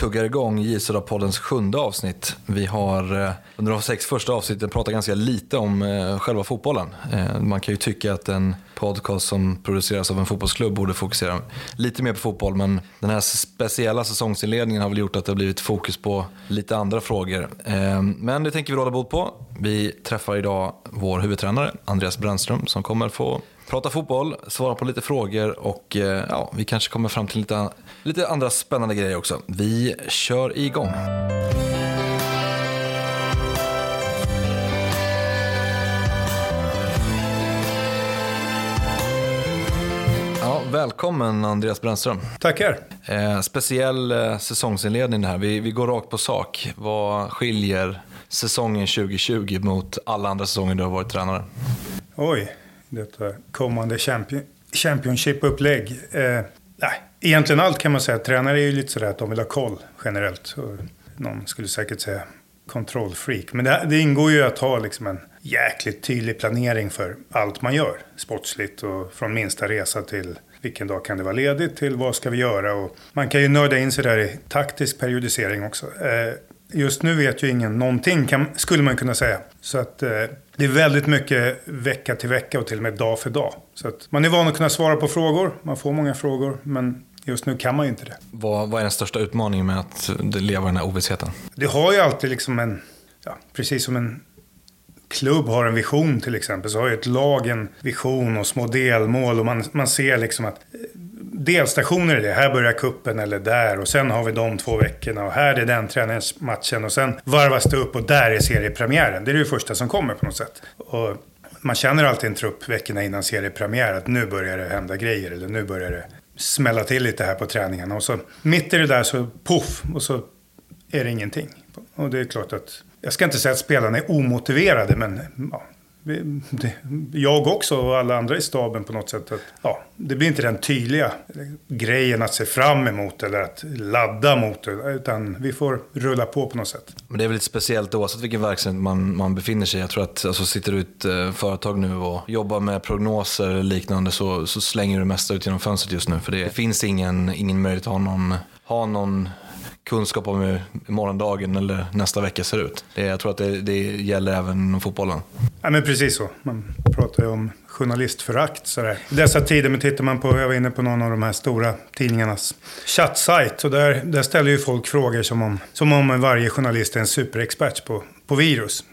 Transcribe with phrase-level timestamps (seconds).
[0.00, 2.36] Tuggar igång J-Södra poddens sjunde avsnitt.
[2.46, 6.88] Vi har eh, under de sex första avsnitten pratat ganska lite om eh, själva fotbollen.
[7.12, 11.38] Eh, man kan ju tycka att en podcast som produceras av en fotbollsklubb borde fokusera
[11.76, 15.36] lite mer på fotboll men den här speciella säsongsinledningen har väl gjort att det har
[15.36, 17.48] blivit fokus på lite andra frågor.
[18.18, 19.34] Men det tänker vi råda bot på.
[19.58, 25.00] Vi träffar idag vår huvudtränare Andreas Brännström som kommer få prata fotboll, svara på lite
[25.00, 27.70] frågor och eh, ja, vi kanske kommer fram till lite,
[28.02, 29.42] lite andra spännande grejer också.
[29.46, 30.88] Vi kör igång.
[40.40, 42.20] Ja, välkommen Andreas Brännström.
[42.40, 42.78] Tackar.
[43.04, 45.38] Eh, speciell eh, säsongsinledning här.
[45.38, 46.72] Vi, vi går rakt på sak.
[46.76, 51.44] Vad skiljer säsongen 2020 mot alla andra säsonger du har varit tränare?
[52.16, 52.56] Oj,
[52.90, 56.00] detta kommande champion, Championship-upplägg.
[56.12, 56.40] Eh,
[56.76, 58.18] nej, egentligen allt kan man säga.
[58.18, 60.56] Tränare är ju lite sådär att de vill ha koll generellt.
[61.16, 62.22] någon skulle säkert säga
[62.66, 63.52] kontrollfreak.
[63.52, 67.74] Men det, det, ingår ju att ha liksom en jäkligt tydlig planering för allt man
[67.74, 67.98] gör.
[68.16, 72.30] Sportsligt och från minsta resa till vilken dag kan det vara ledigt till vad ska
[72.30, 72.74] vi göra.
[72.74, 75.86] Och man kan ju nörda in sig där i taktisk periodisering också.
[75.86, 76.34] Eh,
[76.72, 79.40] just nu vet ju ingen någonting kan, skulle man kunna säga.
[79.60, 80.24] Så att eh,
[80.60, 83.54] det är väldigt mycket vecka till vecka och till och med dag för dag.
[83.74, 85.54] Så att man är van att kunna svara på frågor.
[85.62, 86.58] Man får många frågor.
[86.62, 88.16] Men just nu kan man ju inte det.
[88.30, 91.28] Vad, vad är den största utmaningen med att leva i den här ovissheten?
[91.54, 92.82] Det har ju alltid liksom en...
[93.24, 94.20] Ja, precis som en
[95.10, 96.70] klubb har en vision till exempel.
[96.70, 99.38] Så har ju ett lag en vision och små delmål.
[99.38, 100.78] Och man, man ser liksom att eh,
[101.32, 102.32] delstationer är det.
[102.32, 105.66] Här börjar kuppen eller där och sen har vi de två veckorna och här är
[105.66, 109.24] den träningsmatchen och sen varvas det upp och där är seriepremiären.
[109.24, 110.62] Det är det första som kommer på något sätt.
[110.76, 111.16] Och
[111.60, 115.48] man känner alltid en trupp veckorna innan seriepremiär att nu börjar det hända grejer eller
[115.48, 116.04] nu börjar det
[116.36, 117.94] smälla till lite här på träningarna.
[117.94, 120.24] Och så mitt i det där så poff och så
[120.92, 121.48] är det ingenting.
[121.94, 125.20] Och det är klart att jag ska inte säga att spelarna är omotiverade men
[125.52, 125.62] ja,
[127.12, 129.32] jag också och alla andra i staben på något sätt.
[129.32, 131.12] Att, ja, det blir inte den tydliga
[131.68, 134.68] grejen att se fram emot eller att ladda mot.
[134.86, 136.96] Utan vi får rulla på på något sätt.
[137.08, 139.80] Men det är väl lite speciellt oavsett vilken verksamhet man, man befinner sig i.
[139.80, 143.48] Jag tror att alltså, sitter du i ett eh, företag nu och jobbar med prognoser
[143.48, 146.18] eller liknande så, så slänger du det mesta ut genom fönstret just nu.
[146.20, 148.34] För det, det finns ingen, ingen möjlighet att ha någon,
[148.64, 149.28] ha någon
[149.84, 152.84] kunskap om hur morgondagen eller nästa vecka ser ut.
[152.94, 155.20] Det, jag tror att det, det gäller även inom fotbollen.
[155.62, 156.28] Ja, men precis så.
[156.42, 158.66] Man pratar ju om journalistförakt.
[158.66, 158.98] Sådär.
[159.10, 161.32] I dessa tider, men tittar man på, jag var inne på någon av de här
[161.32, 162.54] stora tidningarnas
[162.86, 163.64] chattsajt.
[163.64, 167.06] Och där, där ställer ju folk frågor som om, som om varje journalist är en
[167.06, 168.84] superexpert på, på virus.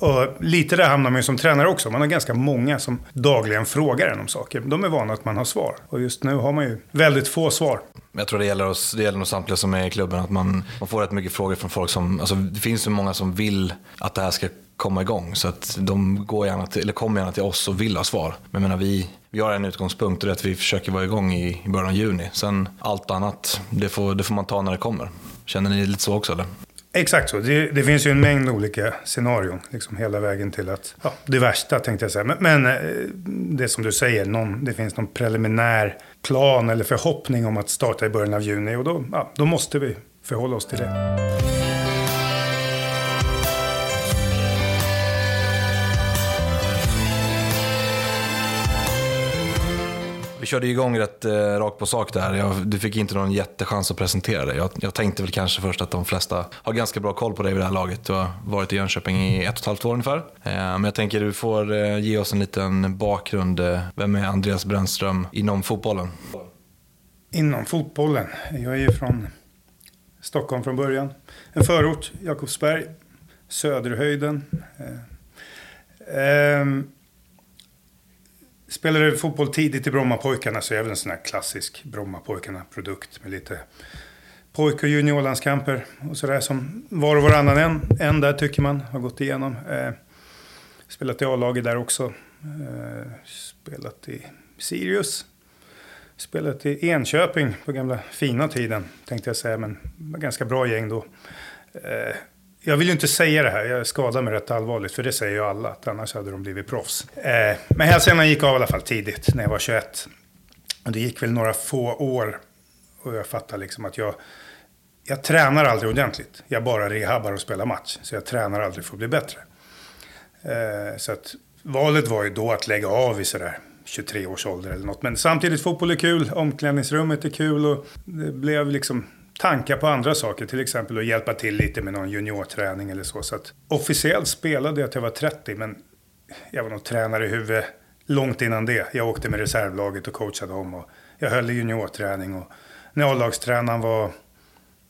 [0.00, 1.90] Och lite där hamnar man ju som tränare också.
[1.90, 4.60] Man har ganska många som dagligen frågar en om saker.
[4.60, 5.76] De är vana att man har svar.
[5.88, 7.80] Och just nu har man ju väldigt få svar.
[8.12, 10.20] Jag tror det gäller oss, det gäller nog samtliga som är i klubben.
[10.20, 13.14] Att man, man får rätt mycket frågor från folk som, alltså det finns ju många
[13.14, 15.34] som vill att det här ska komma igång.
[15.34, 18.34] Så att de går gärna till, eller kommer gärna till oss och vill ha svar.
[18.50, 21.04] Men jag menar, vi, vi har en utgångspunkt och det är att vi försöker vara
[21.04, 22.30] igång i, början av juni.
[22.32, 25.10] Sen allt annat, det får, det får man ta när det kommer.
[25.44, 26.46] Känner ni lite så också eller?
[26.92, 27.38] Exakt så.
[27.38, 29.60] Det, det, finns ju en mängd olika scenarion.
[29.70, 32.24] Liksom hela vägen till att, ja, det värsta tänkte jag säga.
[32.24, 32.72] Men, men eh,
[33.56, 38.06] det som du säger, någon, det finns någon preliminär plan eller förhoppning om att starta
[38.06, 38.76] i början av juni.
[38.76, 41.77] Och då, ja, då måste vi förhålla oss till det.
[50.48, 52.34] Körde igång rätt eh, rakt på sak där.
[52.34, 54.56] Jag, du fick inte någon jättechans att presentera dig.
[54.56, 57.52] Jag, jag, tänkte väl kanske först att de flesta har ganska bra koll på dig
[57.52, 58.04] vid det här laget.
[58.04, 60.16] Du har varit i Jönköping i ett och ett halvt år ungefär.
[60.16, 63.60] Eh, men jag tänker du får eh, ge oss en liten bakgrund.
[63.60, 66.08] Eh, vem är Andreas Brännström inom fotbollen?
[67.30, 68.26] Inom fotbollen?
[68.50, 69.26] Jag är ju från
[70.20, 71.12] Stockholm från början.
[71.52, 72.84] En förort, Jakobsberg,
[73.48, 74.44] Söderhöjden.
[74.78, 76.88] Eh, ehm,
[78.68, 83.30] Spelade fotboll tidigt i Brommapojkarna så är jag väl en sån här klassisk Brommapojkarna-produkt med
[83.30, 83.58] lite
[84.52, 89.00] pojk och juniorlandskamper och sådär som var och varannan en, en där tycker man har
[89.00, 89.56] gått igenom.
[89.70, 89.92] Eh,
[90.88, 92.12] spelat i A-laget där också.
[92.42, 94.26] Eh, spelat i
[94.58, 95.24] Sirius.
[96.16, 101.04] Spelat i Enköping på gamla fina tiden tänkte jag säga, men ganska bra gäng då.
[101.72, 102.16] Eh,
[102.60, 105.32] jag vill ju inte säga det här, jag skadar mig rätt allvarligt, för det säger
[105.32, 107.08] ju alla, att annars hade de blivit proffs.
[107.16, 110.08] Eh, men hälsenan gick av i alla fall tidigt, när jag var 21.
[110.84, 112.40] Och det gick väl några få år,
[113.02, 114.14] och jag fattar liksom att jag...
[115.04, 116.42] Jag tränar aldrig ordentligt.
[116.48, 117.98] Jag bara rehabbar och spelar match.
[118.02, 119.40] Så jag tränar aldrig för att bli bättre.
[120.42, 124.70] Eh, så att valet var ju då att lägga av i sådär 23 års ålder
[124.70, 125.02] eller något.
[125.02, 129.06] Men samtidigt, fotboll är kul, omklädningsrummet är kul och det blev liksom
[129.38, 130.46] tankar på andra saker.
[130.46, 133.22] Till exempel att hjälpa till lite med någon juniorträning eller så.
[133.22, 135.76] så att officiellt spelade jag till jag var 30, men
[136.50, 137.64] jag var nog tränare i huvudet
[138.06, 138.88] långt innan det.
[138.92, 140.74] Jag åkte med reservlaget och coachade dem.
[140.74, 142.34] Och jag höll i juniorträning.
[142.34, 142.52] Och
[142.92, 144.10] när A-lagstränaren var,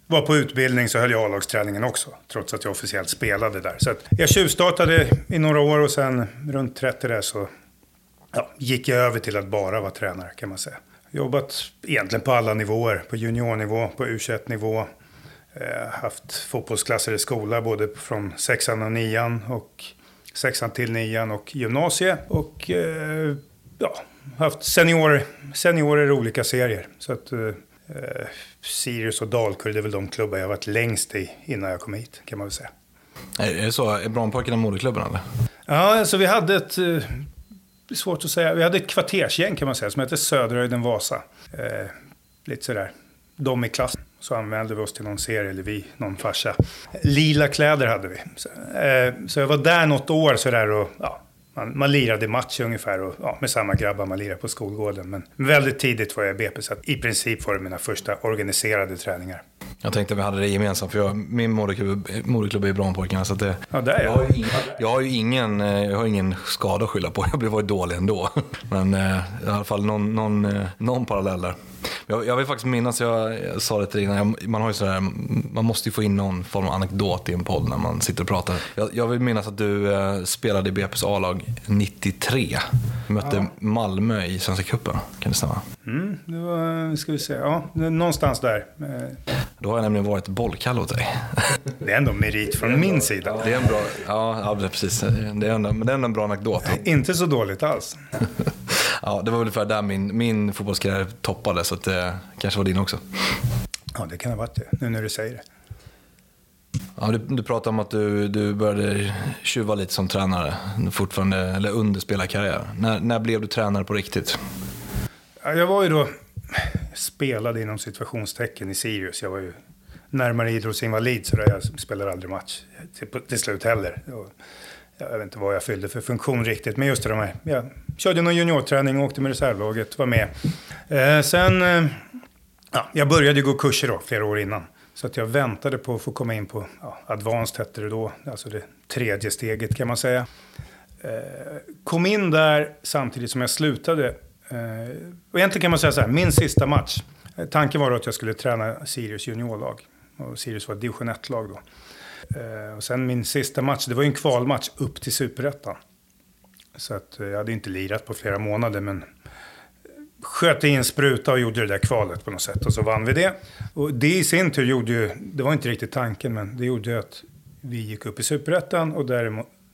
[0.06, 2.10] var på utbildning så höll jag A-lagsträningen också.
[2.32, 3.76] Trots att jag officiellt spelade där.
[3.78, 7.48] Så jag tjuvstartade i några år och sen runt 30 där så
[8.32, 10.76] ja, gick jag över till att bara vara tränare kan man säga.
[11.10, 13.02] Jobbat egentligen på alla nivåer.
[13.10, 14.86] På juniornivå, på U21-nivå.
[15.54, 19.84] Eh, haft fotbollsklasser i skola både från sexan och nian och
[20.34, 22.16] sexan till nian och gymnasie.
[22.28, 23.36] Och eh,
[23.78, 24.02] ja,
[24.38, 25.22] haft senior,
[25.54, 26.86] seniorer i olika serier.
[26.98, 27.38] Så att eh,
[28.60, 32.22] Sirius och Dalkurd är väl de klubbar jag varit längst i innan jag kom hit
[32.24, 32.70] kan man väl säga.
[33.38, 33.90] Är det så?
[33.90, 35.20] Är Branpojkarna moderklubben eller?
[35.66, 36.78] Ja, alltså vi hade ett...
[37.88, 38.54] Det är svårt att säga.
[38.54, 41.22] Vi hade ett kvartersgäng kan man säga som hette Söderhöjden Vasa.
[41.52, 41.86] Eh,
[42.44, 42.92] lite sådär,
[43.36, 44.00] de i klassen.
[44.20, 46.54] Så anmälde vi oss till någon serie, eller vi, någon farsa.
[47.02, 48.16] Lila kläder hade vi.
[48.36, 48.48] Så,
[48.78, 51.20] eh, så jag var där något år sådär och ja,
[51.54, 55.10] man, man lirade match ungefär och, ja, med samma grabbar man lirade på skolgården.
[55.10, 58.16] Men väldigt tidigt var jag i BP så att i princip var det mina första
[58.16, 59.42] organiserade träningar.
[59.80, 63.24] Jag tänkte att vi hade det gemensamt för jag, min moderklubb, moderklubb är Branpojkarna.
[63.24, 66.34] Så det, ja, jag, har ju ingen, jag har ju ingen, eh, jag har ingen
[66.46, 67.26] skada att skylla på.
[67.30, 68.28] Jag blev varit dålig ändå.
[68.70, 69.16] Men eh,
[69.46, 71.54] i alla fall någon, någon, eh, någon parallell där.
[72.06, 74.74] Jag, jag vill faktiskt minnas, jag, jag sa det till dig innan, man har ju
[74.74, 75.00] sådär,
[75.52, 78.22] man måste ju få in någon form av anekdot i en podd när man sitter
[78.22, 78.56] och pratar.
[78.74, 82.58] Jag, jag vill minnas att du eh, spelade i BP's A-lag 93.
[83.06, 83.46] Mötte ja.
[83.58, 85.60] Malmö i Svenska Cupen, kan det stämma?
[85.88, 88.66] Mm, det var, ska vi se, ja, någonstans där.
[89.58, 91.06] Då har jag nämligen varit bollkalle åt dig.
[91.78, 93.36] Det är ändå merit från min sida.
[93.44, 95.00] Det är en bra, ja, ja precis.
[95.34, 96.64] Det är ändå, men det är ändå en bra anekdot.
[96.84, 97.96] Inte så dåligt alls.
[99.02, 102.98] ja, det var ungefär där min, min fotbollskarriär toppade, så det kanske var din också.
[103.94, 105.42] Ja, det kan ha varit det, nu när du säger det.
[107.00, 110.54] Ja, du, du pratade om att du, du började tjuva lite som tränare,
[110.90, 112.60] fortfarande, eller under spelarkarriär.
[112.78, 114.38] När, när blev du tränare på riktigt?
[115.42, 116.08] Ja, jag var ju då,
[116.94, 119.22] spelade inom situationstecken i Sirius.
[119.22, 119.52] Jag var ju
[120.10, 122.60] närmare idrottsinvalid så jag spelade aldrig match
[122.98, 124.02] till, till slut heller.
[124.98, 127.34] Jag vet inte vad jag fyllde för funktion riktigt, men just det de här.
[127.42, 130.28] Jag körde någon juniorträning, åkte med reservlaget, var med.
[130.88, 131.86] Eh, sen, eh,
[132.72, 134.62] ja, jag började gå kurser då, flera år innan.
[134.94, 138.12] Så att jag väntade på att få komma in på, ja, advanced hette det då,
[138.26, 140.26] alltså det tredje steget kan man säga.
[141.00, 141.10] Eh,
[141.84, 144.14] kom in där samtidigt som jag slutade.
[144.48, 144.96] Eh,
[145.32, 147.02] och egentligen kan man säga så här, min sista match.
[147.36, 149.86] Eh, tanken var då att jag skulle träna Sirius juniorlag.
[150.16, 151.60] Och Sirius var division 1-lag då.
[152.40, 155.76] Eh, och sen min sista match, det var ju en kvalmatch upp till superettan.
[156.76, 159.08] Så att eh, jag hade inte lirat på flera månader, men eh,
[160.22, 162.66] sköt in spruta och gjorde det där kvalet på något sätt.
[162.66, 163.34] Och så vann vi det.
[163.74, 166.90] Och det i sin tur gjorde ju, det var inte riktigt tanken, men det gjorde
[166.90, 167.24] ju att
[167.60, 169.06] vi gick upp i superettan och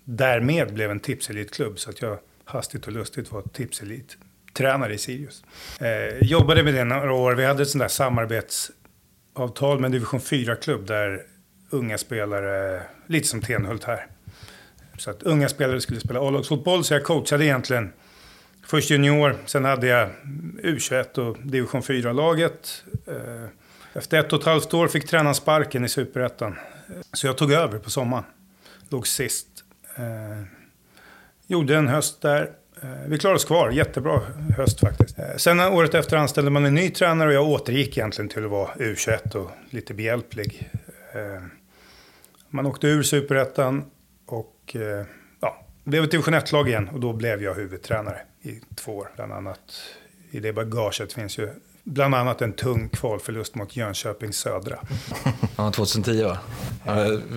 [0.04, 1.78] därmed blev en tipselitklubb.
[1.78, 4.16] Så att jag hastigt och lustigt var Tipselit
[4.54, 5.44] tränare i Sirius.
[5.80, 7.34] Eh, jobbade med det några år.
[7.34, 11.22] Vi hade ett sånt där samarbetsavtal med en division 4-klubb där
[11.70, 14.06] unga spelare, lite som Tenhult här.
[14.98, 17.92] Så att unga spelare skulle spela A-lagsfotboll, så jag coachade egentligen
[18.66, 20.08] först junior, sen hade jag
[20.62, 22.84] U21 och division 4-laget.
[23.06, 23.48] Eh,
[23.92, 26.52] efter ett och ett halvt år fick tränaren sparken i Superettan.
[26.88, 28.24] Eh, så jag tog över på sommaren.
[28.88, 29.48] Låg sist.
[29.96, 30.46] Eh,
[31.46, 32.50] gjorde en höst där.
[32.82, 34.20] Eh, vi klarade oss kvar, jättebra
[34.56, 35.18] höst faktiskt.
[35.18, 38.50] Eh, sen året efter anställde man en ny tränare och jag återgick egentligen till att
[38.50, 40.70] vara U21 och lite behjälplig.
[41.12, 41.42] Eh,
[42.48, 43.84] man åkte ur superettan
[44.26, 44.76] och
[45.40, 49.10] ja, blev ett division 1-lag igen och då blev jag huvudtränare i två år.
[49.16, 49.82] Bland annat
[50.30, 51.48] i det bagaget finns ju
[51.84, 54.78] Bland annat en tung kvalförlust mot Jönköping Södra.
[55.56, 56.38] Ja, 2010 va?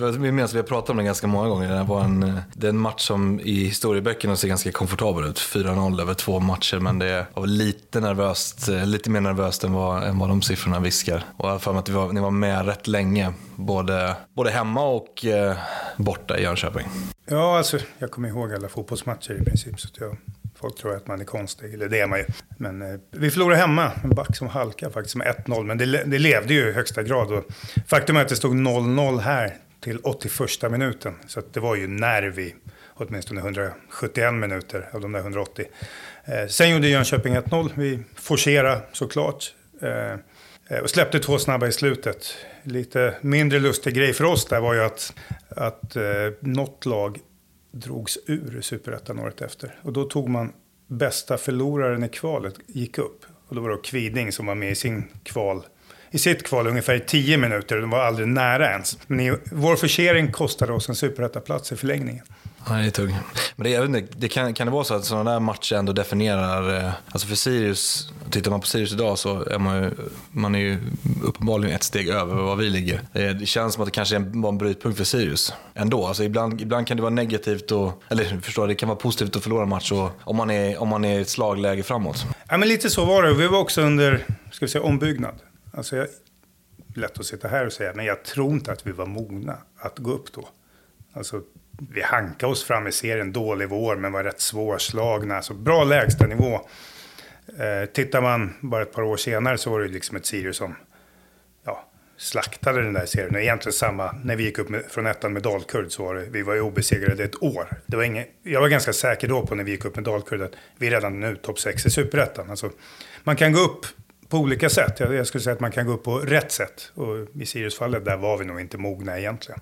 [0.00, 1.76] Jag minns att vi har pratat om det ganska många gånger.
[1.76, 5.38] Det var en, det är en match som i historieböckerna ser ganska komfortabel ut.
[5.38, 8.68] 4-0 över två matcher, men det var lite nervöst.
[8.68, 11.24] Lite mer nervöst än vad, än vad de siffrorna viskar.
[11.36, 14.82] Och jag har för mig att var, ni var med rätt länge, både, både hemma
[14.82, 15.56] och eh,
[15.96, 16.86] borta i Jönköping.
[17.26, 19.80] Ja, alltså jag kommer ihåg alla fotbollsmatcher i princip.
[19.80, 20.16] Så jag
[20.60, 22.24] Folk tror att man är konstig, eller det är man ju.
[22.56, 25.64] Men eh, vi förlorade hemma, en back som halkade faktiskt med 1-0.
[25.64, 27.32] Men det, det, levde ju i högsta grad.
[27.32, 27.44] Och
[27.86, 31.14] faktum är att det stod 0-0 här till 81 minuten.
[31.26, 32.54] Så det var ju nerv i
[32.94, 35.66] åtminstone 171 minuter av de där 180.
[36.24, 37.70] Eh, sen gjorde Jönköping 1-0.
[37.74, 39.54] Vi forcerade såklart.
[39.82, 40.12] Eh,
[40.68, 42.36] eh, och släppte två snabba i slutet.
[42.62, 45.12] Lite mindre lustig grej för oss där var ju att,
[45.48, 46.02] att eh,
[46.40, 47.18] något lag
[47.70, 49.74] drogs ur Superettan året efter.
[49.82, 50.52] Och då tog man
[50.86, 53.24] bästa förloraren i kvalet, gick upp.
[53.48, 55.62] Och då var det Kviding som var med i sin kval
[56.10, 57.76] i sitt kval ungefär 10 minuter.
[57.76, 58.98] De var aldrig nära ens.
[59.06, 62.24] Men i, vår försening kostade oss en superettaplats i förlängningen.
[62.66, 63.14] Ja, det är tungt.
[63.56, 65.76] Men det, jag vet inte, det kan, kan det vara så att sådana där matcher
[65.76, 66.84] ändå definierar...
[66.84, 69.90] Eh, alltså för Sirius, tittar man på Sirius idag så är man ju,
[70.30, 70.78] man är ju
[71.24, 73.00] uppenbarligen ett steg över vad vi ligger.
[73.12, 76.06] Det, det känns som att det kanske var en brytpunkt för Sirius ändå.
[76.06, 79.42] Alltså ibland, ibland kan det vara negativt, och, eller förstår det kan vara positivt att
[79.42, 82.26] förlora en match och, om, man är, om man är i ett slagläge framåt.
[82.48, 83.34] Ja, men lite så var det.
[83.34, 85.34] Vi var också under ska vi säga, ombyggnad.
[85.72, 86.06] Alltså jag,
[86.94, 89.98] lätt att sitta här och säga, men jag tror inte att vi var mogna att
[89.98, 90.48] gå upp då.
[91.12, 91.40] Alltså,
[91.78, 95.36] vi hankade oss fram i serien, dålig vår, men var rätt svårslagna.
[95.36, 96.60] Alltså, bra lägstanivå.
[97.58, 100.74] Eh, tittar man bara ett par år senare så var det liksom ett Sirius som
[101.64, 101.84] ja,
[102.16, 103.34] slaktade den där serien.
[103.34, 106.26] Och egentligen samma, när vi gick upp med, från ettan med Dalkurd så var det,
[106.30, 107.68] vi var ju obesegrade ett år.
[107.86, 110.42] Det var ingen, jag var ganska säker då på när vi gick upp med Dalkurd
[110.42, 112.50] att vi är redan nu topp 6 i superettan.
[112.50, 112.70] Alltså,
[113.24, 113.86] man kan gå upp
[114.28, 115.00] på olika sätt.
[115.00, 116.90] Jag, jag skulle säga att man kan gå upp på rätt sätt.
[116.94, 119.60] Och i Sirius-fallet, där var vi nog inte mogna egentligen.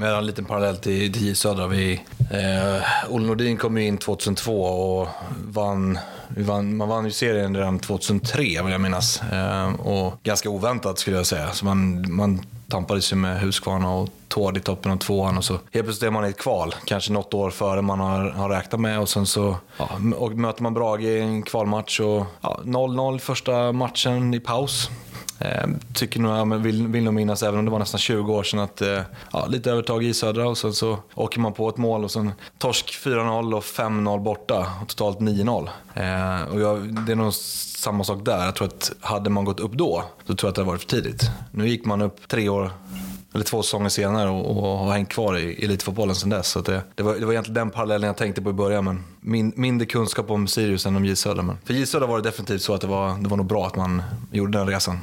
[0.00, 1.66] Jag har en liten parallell till, J Södra.
[1.66, 1.92] Vi,
[2.30, 5.08] eh, Olle Nordin kom ju in 2002 och
[5.44, 5.98] vann,
[6.28, 9.22] vann, man vann ju serien redan 2003 vill jag minnas.
[9.22, 11.52] Eh, och ganska oväntat skulle jag säga.
[11.52, 15.52] Så man, man tampades ju med Husqvarna och Tord i toppen av tvåan och så
[15.52, 16.74] helt plötsligt är man i ett kval.
[16.84, 20.62] Kanske något år före man har, har räknat med och sen så ja, och möter
[20.62, 24.90] man Brage i en kvalmatch och 0-0 ja, första matchen i paus.
[25.38, 28.60] Ehm, tycker nog, vill, vill nog minnas, även om det var nästan 20 år sedan,
[28.60, 29.00] att eh,
[29.32, 32.32] ja, lite övertag i Södra och sen så åker man på ett mål och sen
[32.58, 35.68] torsk 4-0 och 5-0 borta och totalt 9-0.
[35.94, 38.44] Eh, och jag, det är nog samma sak där.
[38.44, 40.80] Jag tror att hade man gått upp då, så tror jag att det hade varit
[40.80, 41.30] för tidigt.
[41.52, 42.72] Nu gick man upp tre år
[43.34, 46.48] eller två säsonger senare och, och har hängt kvar i elitfotbollen sedan dess.
[46.48, 48.84] Så det, det, var, det var egentligen den parallellen jag tänkte på i början.
[48.84, 51.42] Men min, mindre kunskap om Sirius än om J Södra.
[51.42, 53.66] Men för J Södra var det definitivt så att det var, det var nog bra
[53.66, 54.98] att man gjorde den resan.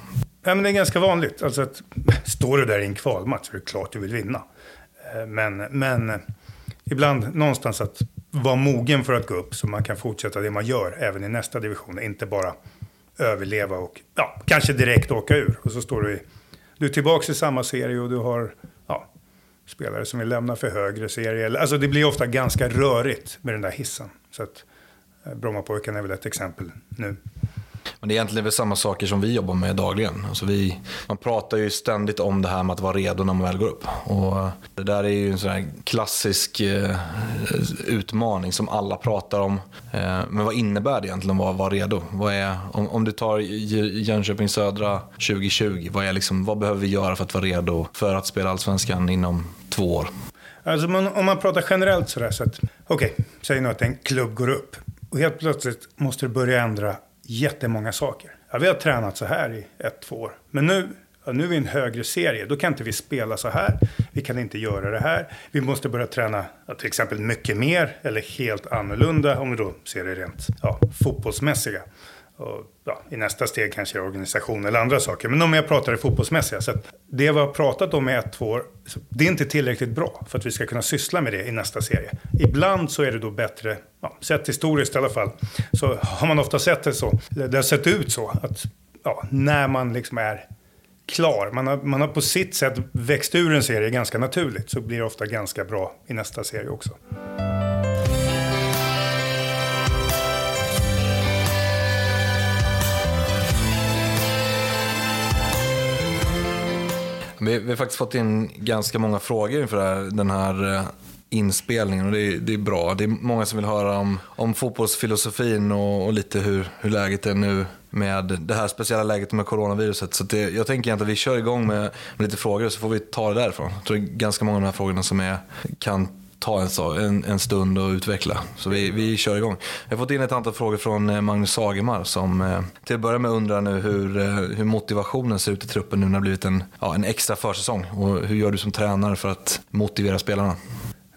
[0.48, 1.44] Ja, men det är ganska vanligt.
[1.44, 1.82] Alltså att,
[2.26, 4.44] står du där i en kvalmatch så är det klart du vill vinna.
[5.14, 6.16] Eh, men, men eh,
[6.84, 8.00] ibland någonstans att
[8.32, 11.30] vara mogen för att gå upp så man kan fortsätta det man gör även i
[11.30, 12.02] nästa division.
[12.02, 12.54] Inte bara
[13.18, 15.56] överleva och ja, kanske direkt åka ur.
[15.62, 16.20] Och så står du i,
[16.78, 18.54] du är tillbaka i samma serie och du har
[18.88, 19.10] ja,
[19.68, 21.60] spelare som vill lämna för högre serie.
[21.60, 24.10] Alltså det blir ofta ganska rörigt med den där hissen.
[24.32, 24.64] Så att
[25.26, 27.16] eh, Brommapojkarna är väl ett exempel nu.
[28.00, 30.26] Men det är egentligen väl samma saker som vi jobbar med dagligen.
[30.30, 33.48] Alltså vi, man pratar ju ständigt om det här med att vara redo när man
[33.48, 33.88] väl går upp.
[34.04, 36.96] Och det där är ju en sån här klassisk eh,
[37.88, 39.60] utmaning som alla pratar om.
[39.92, 42.04] Eh, men vad innebär det egentligen att vara redo?
[42.12, 46.88] Vad är, om, om du tar Jönköping Södra 2020, vad, är liksom, vad behöver vi
[46.88, 50.08] göra för att vara redo för att spela Allsvenskan inom två år?
[50.64, 53.98] Alltså man, om man pratar generellt sådär så att, okej, okay, säg nu att en
[54.04, 54.76] klubb går upp.
[55.10, 56.96] Och helt plötsligt måste du börja ändra
[57.26, 58.32] jättemånga saker.
[58.52, 60.32] Ja, vi har tränat så här i ett, två år.
[60.52, 60.90] Men nu,
[61.26, 62.46] ja, nu är vi en högre serie.
[62.46, 63.80] Då kan inte vi spela så här.
[64.12, 65.28] Vi kan inte göra det här.
[65.52, 69.74] Vi måste börja träna ja, till exempel mycket mer eller helt annorlunda om vi då
[69.84, 71.82] ser det rent ja, fotbollsmässiga.
[72.38, 75.30] Och, ja, I nästa steg kanske organisation eller andra saker.
[75.30, 76.62] Men om jag pratar det fotbollsmässiga.
[76.62, 76.72] Så
[77.08, 78.64] det vi har pratat om i ett, två år,
[79.10, 81.82] det är inte tillräckligt bra för att vi ska kunna syssla med det i nästa
[81.82, 82.12] serie.
[82.40, 85.32] Ibland så är det då bättre, ja, sett historiskt i alla fall,
[85.74, 87.20] så har man ofta sett det så.
[87.30, 88.64] Det har sett ut så att
[89.04, 90.46] ja, när man liksom är
[91.06, 94.82] klar, man har, man har på sitt sätt växt ur en serie ganska naturligt, så
[94.82, 96.90] blir det ofta ganska bra i nästa serie också.
[107.40, 110.84] Vi, vi har faktiskt fått in ganska många frågor inför den här eh,
[111.30, 112.94] inspelningen och det är, det är bra.
[112.94, 117.26] Det är många som vill höra om, om fotbollsfilosofin och, och lite hur, hur läget
[117.26, 120.14] är nu med det här speciella läget med coronaviruset.
[120.14, 121.82] Så det, jag tänker egentligen att vi kör igång med,
[122.18, 123.72] med lite frågor så får vi ta det därifrån.
[123.76, 125.38] Jag tror det är ganska många av de här frågorna som är,
[125.80, 126.08] kan
[126.46, 128.44] ta en, en, en stund och utveckla.
[128.58, 129.58] Så vi, vi kör igång.
[129.90, 133.02] Jag har fått in ett antal frågor från eh, Magnus Sagemar som eh, till att
[133.02, 134.26] börja med undrar nu hur, eh,
[134.58, 137.86] hur motivationen ser ut i truppen nu när det blivit en, ja, en extra försäsong.
[137.86, 140.56] Och hur gör du som tränare för att motivera spelarna?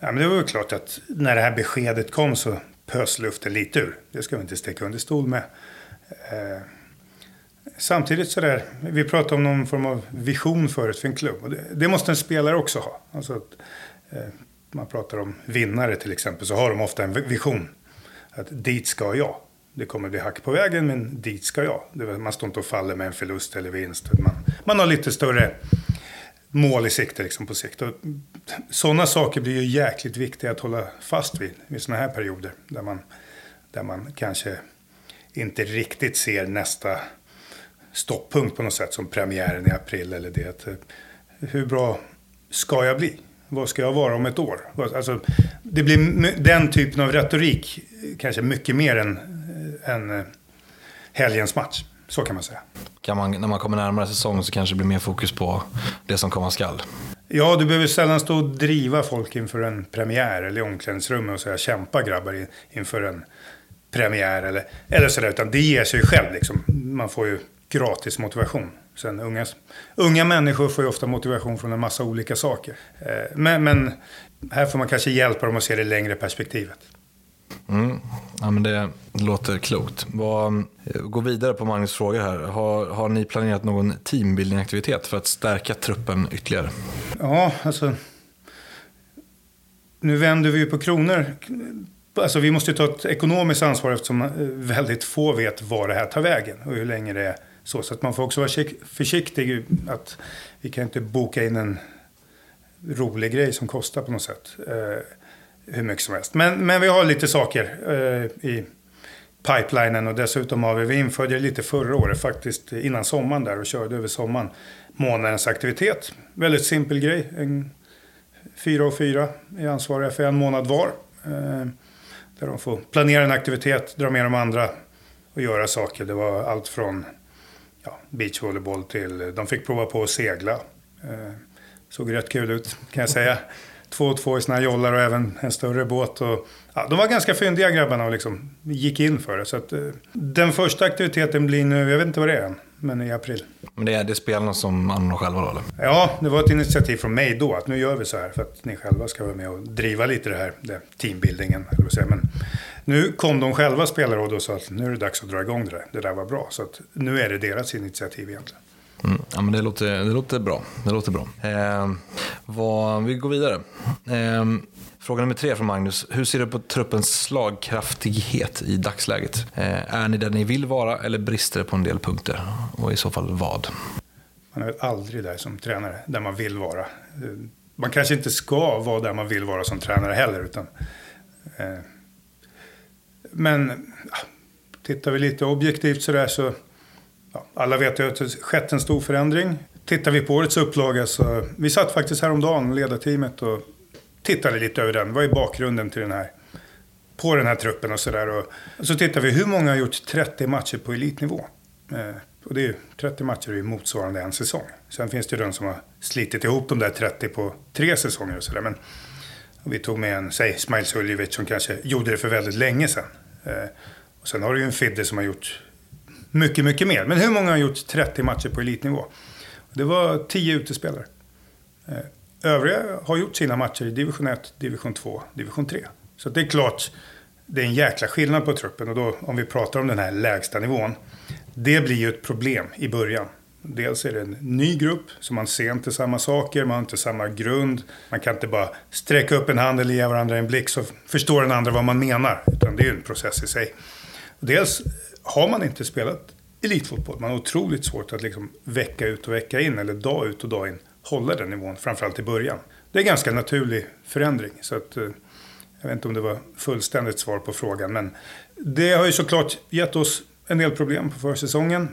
[0.01, 2.57] Ja, men det var ju klart att när det här beskedet kom så
[2.87, 3.97] pös luften lite ur.
[4.13, 5.43] Det ska vi inte sticka under stol med.
[6.09, 6.63] Eh,
[7.79, 11.37] samtidigt så där, vi pratade om någon form av vision förut för en klubb.
[11.43, 13.01] Och det, det måste en spelare också ha.
[13.13, 13.57] Alltså att,
[14.11, 14.29] eh,
[14.71, 17.69] man pratar om vinnare till exempel, så har de ofta en vision.
[18.31, 19.37] Att dit ska jag.
[19.75, 21.83] Det kommer bli hack på vägen, men dit ska jag.
[22.21, 24.09] Man står inte och faller med en förlust eller vinst.
[24.19, 24.35] Man,
[24.65, 25.55] man har lite större
[26.51, 27.83] mål i sikte liksom på sikt.
[27.83, 27.95] Och
[28.71, 32.53] sådana saker blir ju jäkligt viktiga att hålla fast vid i sådana här perioder.
[32.69, 33.01] Där man,
[33.71, 34.57] där man kanske
[35.33, 37.01] inte riktigt ser nästa
[37.93, 40.67] stopppunkt på något sätt som premiären i april eller det.
[40.67, 40.75] Eh,
[41.41, 42.01] hur bra
[42.51, 43.21] ska jag bli?
[43.49, 44.61] Vad ska jag vara om ett år?
[44.97, 45.21] Alltså,
[45.63, 47.81] det blir den typen av retorik
[48.19, 49.19] kanske mycket mer än,
[49.85, 50.25] än
[51.13, 51.85] helgens match.
[52.09, 52.61] Så kan man säga.
[53.01, 55.63] Kan man, när man kommer närmare säsong så kanske det blir mer fokus på
[56.07, 56.83] det som komma skall?
[57.29, 61.41] Ja, du behöver sällan stå och driva folk inför en premiär eller i omklädningsrummet och
[61.41, 63.25] säga kämpa grabbar inför en
[63.91, 65.29] premiär eller, eller sådär.
[65.29, 66.65] Utan det ger sig själv liksom.
[66.67, 67.39] Man får ju
[67.69, 68.71] gratis motivation.
[68.99, 69.47] Sen unga,
[69.95, 72.77] unga människor får ju ofta motivation från en massa olika saker.
[73.01, 73.93] Eh, men, men
[74.51, 76.79] här får man kanske hjälpa dem att se det längre perspektivet.
[77.69, 78.01] Mm.
[78.41, 80.07] Ja, men det låter klokt.
[80.15, 80.65] Vad,
[80.95, 82.39] gå vidare på Magnus fråga här.
[82.39, 86.71] Har, har ni planerat någon teambuilding-aktivitet för att stärka truppen ytterligare?
[87.19, 87.93] Ja, alltså.
[90.01, 91.27] Nu vänder vi ju på kronor.
[92.15, 96.07] Alltså vi måste ju ta ett ekonomiskt ansvar eftersom väldigt få vet var det här
[96.07, 97.37] tar vägen och hur länge det är
[97.69, 97.83] så.
[97.83, 99.65] Så att man får också vara försiktig.
[99.89, 100.19] Att
[100.61, 101.79] vi kan inte boka in en
[102.89, 104.57] rolig grej som kostar på något sätt.
[104.67, 106.35] Eh, hur mycket som helst.
[106.35, 108.65] Men, men vi har lite saker eh, i
[109.43, 113.67] pipelinen och dessutom har vi, vi införde lite förra året faktiskt innan sommaren där och
[113.67, 114.51] körde över sommaren
[114.93, 116.13] månadens aktivitet.
[116.35, 117.29] Väldigt simpel grej.
[117.37, 117.71] En,
[118.57, 120.87] fyra och fyra är ansvariga för en månad var.
[121.25, 121.67] Eh,
[122.39, 124.71] där de får planera en aktivitet, dra med de andra
[125.35, 126.05] och göra saker.
[126.05, 127.05] Det var allt från
[128.11, 130.53] beachvolleyboll till de fick prova på att segla.
[131.03, 131.33] Eh,
[131.89, 133.39] såg rätt kul ut kan jag säga
[133.91, 136.21] två och två i sina jollar och även en större båt.
[136.21, 139.45] Och, ja, de var ganska fyndiga grabbarna och liksom gick in för det.
[139.45, 139.81] Så att, eh,
[140.13, 143.45] den första aktiviteten blir nu, jag vet inte vad det är än, men i april.
[143.75, 145.63] Men det är, det är spelarna som anordnar själva då eller?
[145.79, 148.43] Ja, det var ett initiativ från mig då att nu gör vi så här för
[148.43, 151.65] att ni själva ska vara med och driva lite det här, det, teambuildingen.
[152.09, 152.21] Men
[152.89, 155.65] nu kom de själva spelare och sa att nu är det dags att dra igång
[155.65, 155.87] det där.
[155.93, 156.47] Det där var bra.
[156.51, 158.63] Så att nu är det deras initiativ egentligen.
[159.05, 160.63] Mm, ja, men det, låter, det låter bra.
[160.85, 161.29] Det låter bra.
[161.43, 161.93] Eh,
[162.47, 163.55] vad, vi går vidare.
[164.07, 164.45] Eh,
[165.01, 166.07] fråga nummer tre från Magnus.
[166.11, 169.47] Hur ser du på truppens slagkraftighet i dagsläget?
[169.55, 172.41] Eh, är ni där ni vill vara eller brister det på en del punkter?
[172.73, 173.69] Och i så fall vad?
[174.55, 176.87] Man är väl aldrig där som tränare, där man vill vara.
[177.77, 180.45] Man kanske inte ska vara där man vill vara som tränare heller.
[180.45, 180.67] Utan,
[181.57, 181.79] eh,
[183.31, 183.93] men
[184.83, 186.53] tittar vi lite objektivt sådär så
[187.33, 189.59] ja, alla vet ju att det skett en stor förändring.
[189.85, 193.61] Tittar vi på årets upplaga så, vi satt faktiskt häromdagen, ledarteamet, och
[194.23, 195.13] tittade lite över den.
[195.13, 196.31] Vad är bakgrunden till den här,
[197.17, 198.29] på den här truppen och sådär.
[198.29, 201.47] Och, så tittar vi, hur många har gjort 30 matcher på elitnivå?
[201.93, 202.15] Eh,
[202.45, 204.63] och det är ju, 30 matcher är ju motsvarande en säsong.
[204.89, 208.37] Sen finns det ju de som har slitit ihop de där 30 på tre säsonger
[208.37, 208.61] och sådär.
[208.61, 208.75] Men
[209.65, 213.05] vi tog med en, säg Smail Suljevic som kanske gjorde det för väldigt länge sedan.
[213.45, 213.69] Eh,
[214.21, 215.61] och sen har du ju en Fidde som har gjort
[216.31, 217.05] mycket, mycket mer.
[217.05, 219.07] Men hur många har gjort 30 matcher på elitnivå?
[219.73, 221.05] Det var 10 utespelare.
[221.89, 225.87] Eh, övriga har gjort sina matcher i division 1, division 2, division 3.
[226.17, 226.91] Så det är klart,
[227.47, 228.89] det är en jäkla skillnad på truppen.
[228.89, 230.95] Och då, om vi pratar om den här lägsta nivån.
[231.55, 233.27] Det blir ju ett problem i början.
[233.63, 236.97] Dels är det en ny grupp, så man ser inte samma saker, man har inte
[236.97, 237.83] samma grund.
[238.11, 241.43] Man kan inte bara sträcka upp en hand eller ge varandra en blick så förstår
[241.43, 242.45] den andra vad man menar.
[242.47, 243.75] Utan det är ju en process i sig.
[244.41, 244.83] Dels
[245.23, 249.61] har man inte spelat elitfotboll, man har otroligt svårt att liksom vecka ut och vecka
[249.61, 252.59] in, eller dag ut och dag in, hålla den nivån, framförallt i början.
[252.93, 254.53] Det är en ganska naturlig förändring.
[254.61, 255.03] Så att, eh,
[255.81, 258.17] jag vet inte om det var fullständigt svar på frågan, men
[258.57, 261.89] det har ju såklart gett oss en del problem på försäsongen.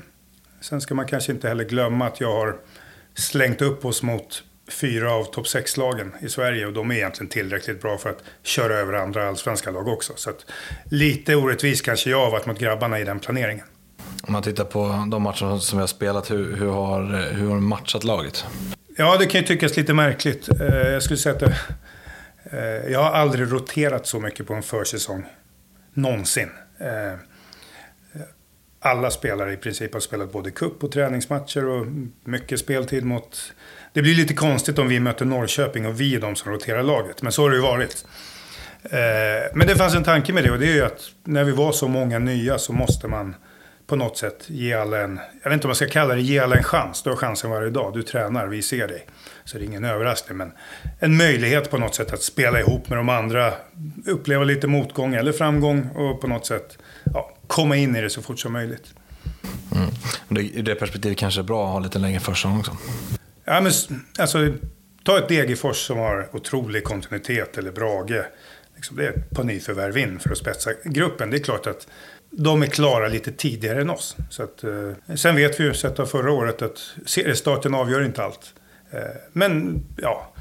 [0.70, 2.56] Sen ska man kanske inte heller glömma att jag har
[3.14, 7.30] slängt upp oss mot fyra av topp sex lagen i Sverige och de är egentligen
[7.30, 10.14] tillräckligt bra för att köra över andra allsvenska lag också.
[10.16, 10.32] Så
[10.86, 13.66] lite orättvis kanske jag har varit mot grabbarna i den planeringen.
[14.24, 17.60] Om man tittar på de matcher som vi har spelat, hur, hur, har, hur har
[17.60, 18.46] matchat laget?
[18.98, 20.50] Ja, det kan ju tyckas lite märkligt.
[20.62, 21.56] Eh, jag skulle säga att det,
[22.52, 25.26] eh, jag har aldrig roterat så mycket på en försäsong.
[25.94, 26.50] Någonsin.
[28.86, 31.86] Alla spelare i princip har spelat både cup och träningsmatcher och
[32.24, 33.54] mycket speltid mot
[33.94, 37.22] det blir lite konstigt om vi möter Norrköping och vi är de som roterar laget.
[37.22, 38.06] Men så har det ju varit.
[38.84, 39.00] Eh,
[39.54, 41.72] men det fanns en tanke med det och det är ju att när vi var
[41.72, 43.36] så många nya så måste man
[43.88, 46.40] på något sätt ge alla en, jag vet inte om man ska kalla det ge
[46.40, 47.04] alla en chans.
[47.04, 49.08] Du har chansen varje dag, du tränar, vi ser dig.
[49.44, 50.52] Så det är ingen överraskning men
[51.00, 53.54] en möjlighet på något sätt att spela ihop med de andra.
[54.06, 56.78] Uppleva lite motgång eller framgång och på något sätt
[57.14, 58.94] ja, komma in i det så fort som möjligt.
[59.76, 60.46] Mm.
[60.46, 62.78] I det perspektivet kanske är bra att ha lite längre försäsong också.
[63.46, 63.72] Ja, men,
[64.20, 64.54] alltså,
[65.04, 68.26] ta ett Degerfors som har otrolig kontinuitet, eller Brage.
[68.76, 68.98] Liksom.
[68.98, 71.30] Det är ett par nyförvärv in för att spetsa gruppen.
[71.30, 71.88] Det är klart att
[72.30, 74.16] de är klara lite tidigare än oss.
[74.30, 78.24] Så att, eh, sen vet vi ju, sett av förra året, att seriestarten avgör inte
[78.24, 78.54] allt.
[78.92, 79.00] Eh,
[79.34, 80.34] men ja,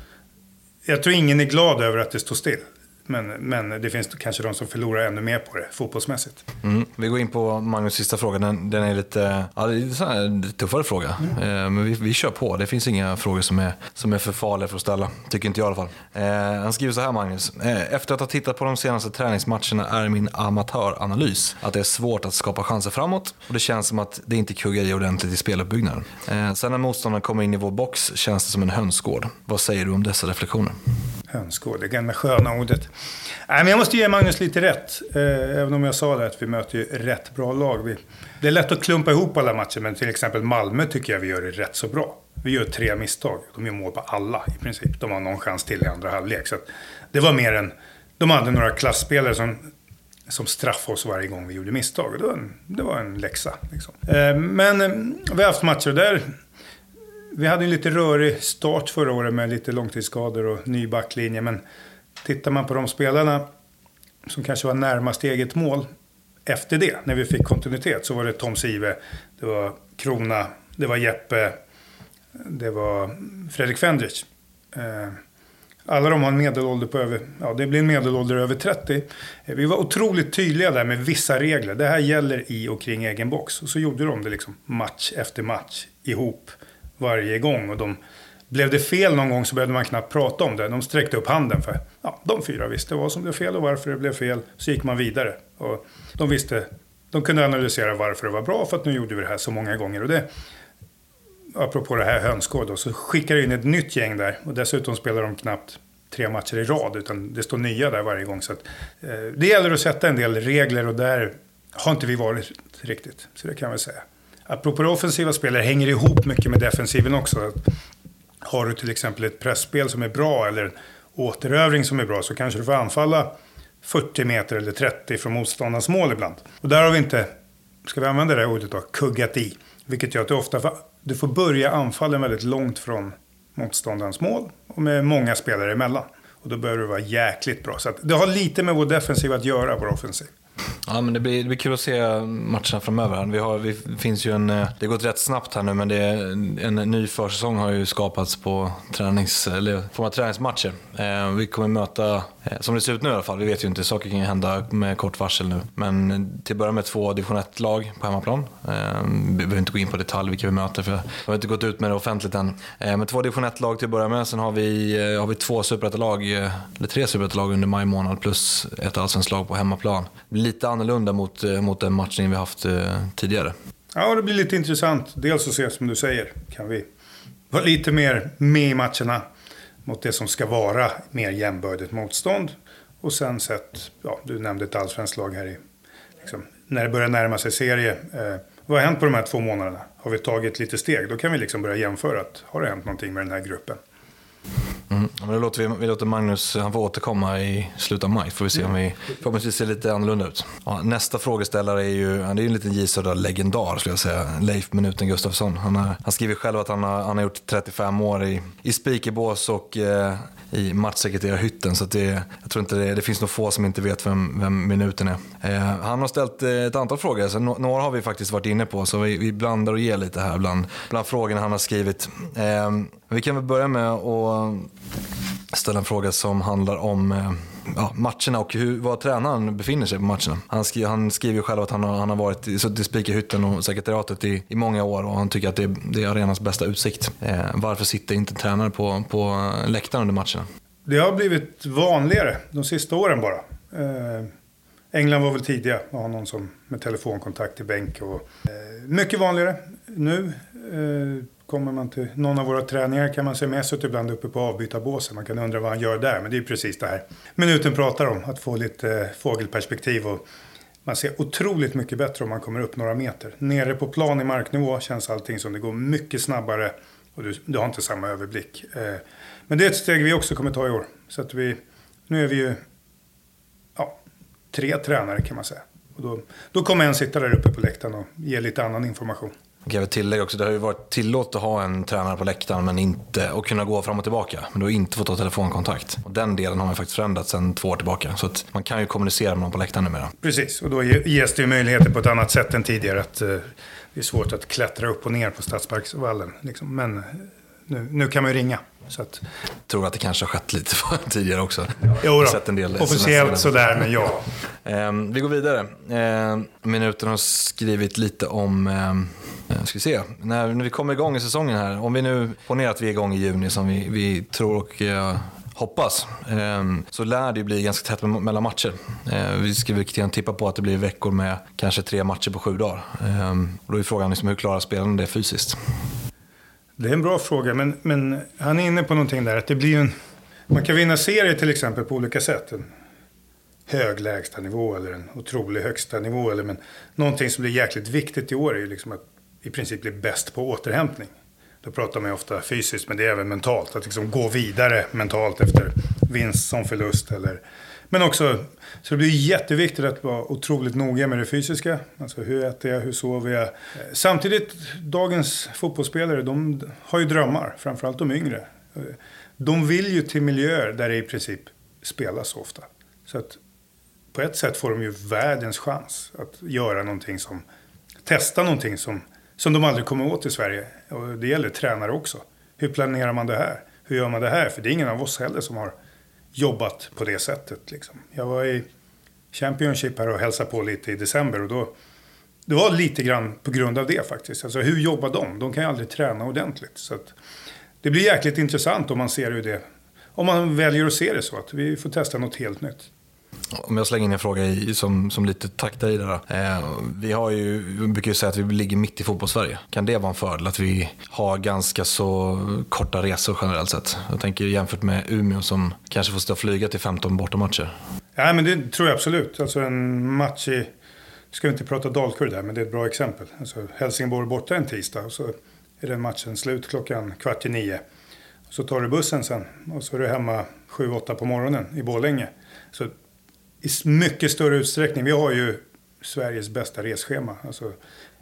[0.84, 2.60] jag tror ingen är glad över att det står still.
[3.06, 6.44] Men, men det finns kanske de som förlorar ännu mer på det fotbollsmässigt.
[6.62, 6.86] Mm.
[6.96, 8.38] Vi går in på Magnus sista fråga.
[8.38, 11.16] Den, den är lite, ja, det är en tuffare fråga.
[11.20, 11.42] Mm.
[11.42, 12.56] Eh, men vi, vi kör på.
[12.56, 15.10] Det finns inga frågor som är, som är för farliga för att ställa.
[15.28, 15.88] Tycker inte jag i alla fall.
[16.12, 17.52] Eh, han skriver så här Magnus.
[17.56, 21.84] Eh, efter att ha tittat på de senaste träningsmatcherna är min amatöranalys att det är
[21.84, 23.34] svårt att skapa chanser framåt.
[23.48, 26.04] Och det känns som att det inte kuggar i ordentligt i speluppbyggnaden.
[26.28, 29.28] Eh, sen när motståndaren kommer in i vår box känns det som en hönsgård.
[29.44, 30.72] Vad säger du om dessa reflektioner?
[31.34, 32.88] Hönsgård, det gamla sköna ordet.
[33.48, 35.02] Nej, men jag måste ge Magnus lite rätt.
[35.14, 37.82] Eh, även om jag sa det att vi möter ju rätt bra lag.
[37.84, 37.96] Vi,
[38.40, 41.26] det är lätt att klumpa ihop alla matcher, men till exempel Malmö tycker jag vi
[41.26, 42.18] gör det rätt så bra.
[42.44, 43.40] Vi gör tre misstag.
[43.54, 45.00] De gör mål på alla i princip.
[45.00, 46.46] De har någon chans till i andra halvlek.
[46.46, 46.56] Så
[47.12, 47.72] det var mer än...
[48.18, 49.72] De hade några klassspelare som,
[50.28, 52.18] som straffade oss varje gång vi gjorde misstag.
[52.18, 53.54] Det var en, det var en läxa.
[53.72, 53.94] Liksom.
[54.08, 54.88] Eh, men eh,
[55.34, 56.22] vi har haft matcher där
[57.36, 61.40] vi hade en lite rörig start förra året med lite långtidsskador och ny backlinje.
[61.40, 61.60] Men
[62.26, 63.46] tittar man på de spelarna
[64.26, 65.86] som kanske var närmast eget mål
[66.44, 68.96] efter det, när vi fick kontinuitet, så var det Tom Sive,
[69.40, 71.52] det var Krona, det var Jeppe,
[72.32, 73.10] det var
[73.50, 74.24] Fredrik Fendrich.
[74.76, 75.08] Eh,
[75.86, 79.02] alla de har en medelålder på över, ja det blir en medelålder över 30.
[79.44, 81.74] Eh, vi var otroligt tydliga där med vissa regler.
[81.74, 83.62] Det här gäller i och kring egen box.
[83.62, 86.50] Och så gjorde de det liksom match efter match ihop
[87.04, 87.70] varje gång.
[87.70, 87.96] Och de,
[88.48, 90.68] blev det fel någon gång så behövde man knappt prata om det.
[90.68, 93.90] De sträckte upp handen för ja, de fyra visste vad som blev fel och varför
[93.90, 94.40] det blev fel.
[94.56, 95.34] Så gick man vidare.
[95.58, 96.66] Och de visste,
[97.10, 99.50] de kunde analysera varför det var bra för att nu gjorde vi det här så
[99.50, 100.02] många gånger.
[100.02, 100.24] Och det,
[101.54, 104.38] apropå det här hönsgård så skickar in ett nytt gäng där.
[104.44, 105.78] Och dessutom spelar de knappt
[106.10, 108.42] tre matcher i rad utan det står nya där varje gång.
[108.42, 108.64] Så att,
[109.00, 111.34] eh, det gäller att sätta en del regler och där
[111.72, 113.28] har inte vi varit riktigt.
[113.34, 114.02] Så det kan vi säga.
[114.46, 117.52] Apropå det offensiva spelare hänger ihop mycket med defensiven också.
[118.38, 120.72] Har du till exempel ett pressspel som är bra eller en
[121.14, 123.32] återövring som är bra så kanske du får anfalla
[123.82, 126.34] 40 meter eller 30 från motståndarens mål ibland.
[126.60, 127.26] Och där har vi inte,
[127.86, 129.56] ska vi använda det ordet då, kuggat i.
[129.86, 133.12] Vilket gör att du ofta du får börja anfallen väldigt långt från
[133.54, 136.04] motståndarens mål och med många spelare emellan.
[136.30, 137.78] Och då behöver du vara jäkligt bra.
[137.78, 140.28] Så det har lite med vår defensiv att göra, vår offensiv.
[140.86, 143.26] Ja, men det blir, det blir kul att se matcherna framöver.
[143.26, 145.88] Vi har, vi finns ju en, eh, det har gått rätt snabbt här nu, men
[145.88, 146.16] det är,
[146.64, 150.72] en ny försäsong har ju skapats på tränings, eller form av träningsmatcher.
[150.96, 153.64] Eh, vi kommer möta, eh, som det ser ut nu i alla fall, vi vet
[153.64, 155.60] ju inte, saker kan ju hända med kort varsel nu.
[155.74, 158.46] Men till att börja med två division 1-lag på hemmaplan.
[158.68, 158.72] Eh,
[159.28, 161.64] vi behöver inte gå in på detalj vilka vi möter, för vi har inte gått
[161.64, 162.48] ut med det offentligt än.
[162.78, 165.34] Eh, men två division 1-lag till att börja med, sen har vi, eh, har vi
[165.34, 170.04] två superettalag, eller tre superettalag under maj månad, plus ett allsvenskt lag på hemmaplan.
[170.44, 173.52] Lite annorlunda mot, eh, mot den matchning vi haft eh, tidigare.
[173.94, 175.12] Ja, det blir lite intressant.
[175.14, 176.84] Dels att se, som du säger, kan vi
[177.50, 179.22] vara lite mer med i matcherna
[179.84, 182.50] mot det som ska vara mer jämbördigt motstånd.
[183.00, 185.56] Och sen sett, ja, du nämnde ett allsvenskt lag här i,
[186.20, 187.92] liksom, när det börjar närma sig serie.
[187.92, 189.80] Eh, vad har hänt på de här två månaderna?
[189.96, 191.08] Har vi tagit lite steg?
[191.08, 192.20] Då kan vi liksom börja jämföra.
[192.20, 193.76] Att, har det hänt någonting med den här gruppen?
[194.96, 195.08] Mm.
[195.20, 198.30] Men då låter vi, vi låter Magnus han får återkomma i slutet av maj.
[198.30, 200.46] Får vi se om vi förhoppningsvis ser lite annorlunda ut.
[200.64, 204.26] Ja, nästa frågeställare är ju, han är ju en liten J legendar skulle jag säga.
[204.40, 205.56] Leif Minuten Gustafsson.
[205.56, 208.72] Han, har, han skriver själv att han har, han har gjort 35 år i, i
[208.72, 210.14] speakerbås och eh,
[210.50, 211.76] i matchsekreterarhytten.
[211.76, 214.68] Så det, jag tror inte det, det finns nog få som inte vet vem, vem
[214.68, 215.16] minuten är.
[215.40, 218.46] Eh, han har ställt eh, ett antal frågor, så no, några har vi faktiskt varit
[218.46, 218.86] inne på.
[218.86, 222.08] Så vi, vi blandar och ger lite här bland, bland frågorna han har skrivit.
[222.36, 222.70] Eh,
[223.08, 227.32] vi kan väl börja med att ställa en fråga som handlar om eh,
[227.76, 230.38] ja, matcherna och hur, var tränaren befinner sig på matcherna.
[230.46, 233.44] Han, skri, han skriver ju själv att han har, han har varit suttit i speakerhytten
[233.44, 236.40] och sekretariatet i, i många år och han tycker att det, är, det är arenans
[236.40, 237.10] bästa utsikt.
[237.20, 240.46] Eh, varför sitter inte tränare på, på eh, läktaren under matcherna?
[240.84, 243.36] Det har blivit vanligare de sista åren bara.
[243.82, 244.24] Eh,
[244.92, 248.02] England var väl tidiga att ha någon som med telefonkontakt i bänk.
[248.02, 250.32] Och, eh, mycket vanligare nu.
[250.72, 254.40] Eh, Kommer man till någon av våra träningar kan man se Mesut ibland uppe på
[254.40, 255.14] avbytarbåsen.
[255.14, 257.02] Man kan undra vad han gör där, men det är precis det här
[257.34, 258.24] minuten pratar om.
[258.24, 260.26] Att få lite eh, fågelperspektiv och
[260.84, 263.34] man ser otroligt mycket bättre om man kommer upp några meter.
[263.38, 266.70] Nere på plan i marknivå känns allting som det går mycket snabbare
[267.14, 268.64] och du, du har inte samma överblick.
[268.74, 268.94] Eh,
[269.46, 270.86] men det är ett steg vi också kommer ta i år.
[271.08, 271.56] Så att vi,
[272.06, 272.54] nu är vi ju
[273.76, 273.98] ja,
[274.50, 275.60] tre tränare kan man säga.
[275.96, 276.20] Och då,
[276.52, 279.30] då kommer en sitta där uppe på läktaren och ge lite annan information.
[279.64, 282.24] Jag kan väl tillägga också, det har ju varit tillåtet att ha en tränare på
[282.24, 284.44] läktaren men inte, och kunna gå fram och tillbaka.
[284.52, 285.98] Men du har inte fått ta telefonkontakt.
[286.04, 288.16] Och den delen har man faktiskt förändrat sedan två år tillbaka.
[288.16, 290.08] Så att man kan ju kommunicera med någon på läktaren numera.
[290.20, 293.00] Precis, och då ges det ju möjligheter på ett annat sätt än tidigare.
[293.00, 293.38] Att, uh,
[293.94, 296.32] det är svårt att klättra upp och ner på Stadsparksvallen.
[296.40, 296.76] Liksom.
[296.76, 297.02] Men
[297.66, 298.58] nu, nu kan man ju ringa.
[298.88, 299.20] Så att...
[299.22, 300.76] Jag tror att det kanske har skett lite
[301.08, 301.66] tidigare också.
[302.02, 302.26] Jo.
[302.26, 304.20] Sett en del officiellt sådär, men ja.
[304.64, 305.60] Eh, vi går vidare.
[305.90, 310.92] Eh, minuten har skrivit lite om, eh, Eh, ska vi se, när, när vi kommer
[310.92, 311.80] igång i säsongen här.
[311.80, 314.82] Om vi nu ponerar att vi är igång i juni som vi, vi tror och
[314.82, 315.16] eh,
[315.54, 318.72] hoppas, ehm, så lär det ju bli ganska tätt mellan matcher.
[319.12, 322.56] Ehm, vi skulle tippa på att det blir veckor med kanske tre matcher på sju
[322.56, 322.84] dagar.
[323.00, 325.56] Ehm, och då är frågan liksom, hur klarar spelarna det fysiskt?
[326.76, 329.36] Det är en bra fråga, men, men han är inne på någonting där.
[329.36, 329.92] Att det blir en,
[330.46, 332.52] man kan vinna serier till exempel på olika sätt.
[332.52, 332.64] En
[333.66, 336.30] hög lägsta nivå eller en otrolig högsta nivå.
[336.30, 336.56] Eller, men
[336.94, 339.13] någonting som blir jäkligt viktigt i år är ju liksom att
[339.44, 341.08] i princip bli bäst på återhämtning.
[341.60, 343.76] Då pratar man ju ofta fysiskt, men det är även mentalt.
[343.76, 345.72] Att liksom gå vidare mentalt efter
[346.10, 347.12] vinst som förlust.
[347.12, 347.40] Eller,
[347.88, 348.44] men också,
[348.82, 351.78] så det blir jätteviktigt att vara otroligt noga med det fysiska.
[351.98, 353.48] Alltså hur äter jag, hur sover jag?
[353.92, 357.54] Samtidigt, dagens fotbollsspelare, de har ju drömmar.
[357.58, 358.46] Framförallt de yngre.
[359.36, 361.40] De vill ju till miljöer där det i princip
[361.82, 362.62] spelas ofta.
[363.06, 363.38] Så att
[364.12, 367.42] på ett sätt får de ju världens chans att göra någonting som,
[368.04, 369.00] testa någonting som
[369.36, 370.66] som de aldrig kommer åt i Sverige.
[370.88, 372.18] Och det gäller tränare också.
[372.56, 373.60] Hur planerar man det här?
[373.84, 374.48] Hur gör man det här?
[374.48, 375.74] För det är ingen av oss heller som har
[376.32, 377.70] jobbat på det sättet.
[377.70, 378.00] Liksom.
[378.10, 378.64] Jag var i
[379.32, 381.42] Championship här och hälsade på lite i december.
[381.42, 381.74] Och då,
[382.46, 384.44] det var lite grann på grund av det faktiskt.
[384.44, 385.38] Alltså hur jobbar de?
[385.38, 386.78] De kan ju aldrig träna ordentligt.
[386.78, 386.98] Så
[387.80, 389.60] det blir jäkligt intressant om man ser hur det...
[390.16, 392.90] Om man väljer att se det så att vi får testa något helt nytt.
[393.50, 396.20] Om jag slänger in en fråga i, som, som lite taktar i det där.
[396.56, 396.64] Eh,
[397.00, 399.58] vi, har ju, vi brukar ju säga att vi ligger mitt i fotbollssverige.
[399.70, 403.96] Kan det vara en fördel att vi har ganska så korta resor generellt sett?
[404.10, 407.76] Jag tänker jämfört med Umeå som kanske får stå och flyga till 15 bortamatcher.
[408.14, 409.40] Ja, men det tror jag absolut.
[409.40, 410.66] Alltså en match i...
[411.30, 413.26] Ska vi inte prata Dalkurd där, men det är ett bra exempel.
[413.40, 415.26] Alltså Helsingborg borta en tisdag och så
[415.80, 417.80] är den matchen slut klockan kvart i nio.
[418.50, 419.44] Så tar du bussen sen
[419.74, 422.28] och så är du hemma sju, åtta på morgonen i Borlänge.
[422.70, 422.86] Så
[423.64, 425.04] i mycket större utsträckning.
[425.04, 425.58] Vi har ju
[426.02, 427.36] Sveriges bästa resschema.
[427.42, 427.72] Alltså,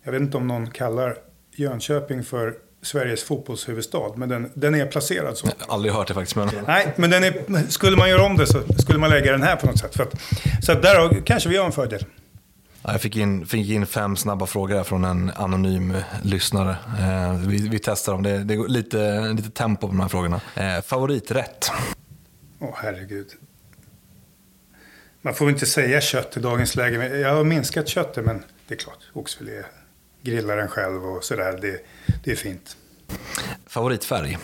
[0.03, 1.17] jag vet inte om någon kallar
[1.57, 5.47] Jönköping för Sveriges fotbollshuvudstad, men den, den är placerad så.
[5.47, 6.37] Jag har aldrig hört det faktiskt.
[6.37, 6.49] Men...
[6.67, 9.57] Nej, men den är, skulle man göra om det så skulle man lägga den här
[9.57, 10.01] på något sätt.
[10.01, 10.21] Att,
[10.65, 12.05] så att där kanske vi har en fördel.
[12.83, 16.77] Jag fick in, fick in fem snabba frågor från en anonym lyssnare.
[17.01, 18.23] Eh, vi, vi testar dem.
[18.23, 20.41] Det, det är lite, lite tempo på de här frågorna.
[20.57, 21.71] Eh, favoriträtt?
[22.59, 23.27] Åh oh, herregud.
[25.25, 27.19] Man får inte säga kött i dagens läge.
[27.19, 29.63] Jag har minskat köttet men det är klart, oxfilé,
[30.23, 31.59] grillar den själv och sådär.
[31.61, 31.81] Det,
[32.25, 32.77] det är fint.
[33.67, 34.39] Favoritfärg?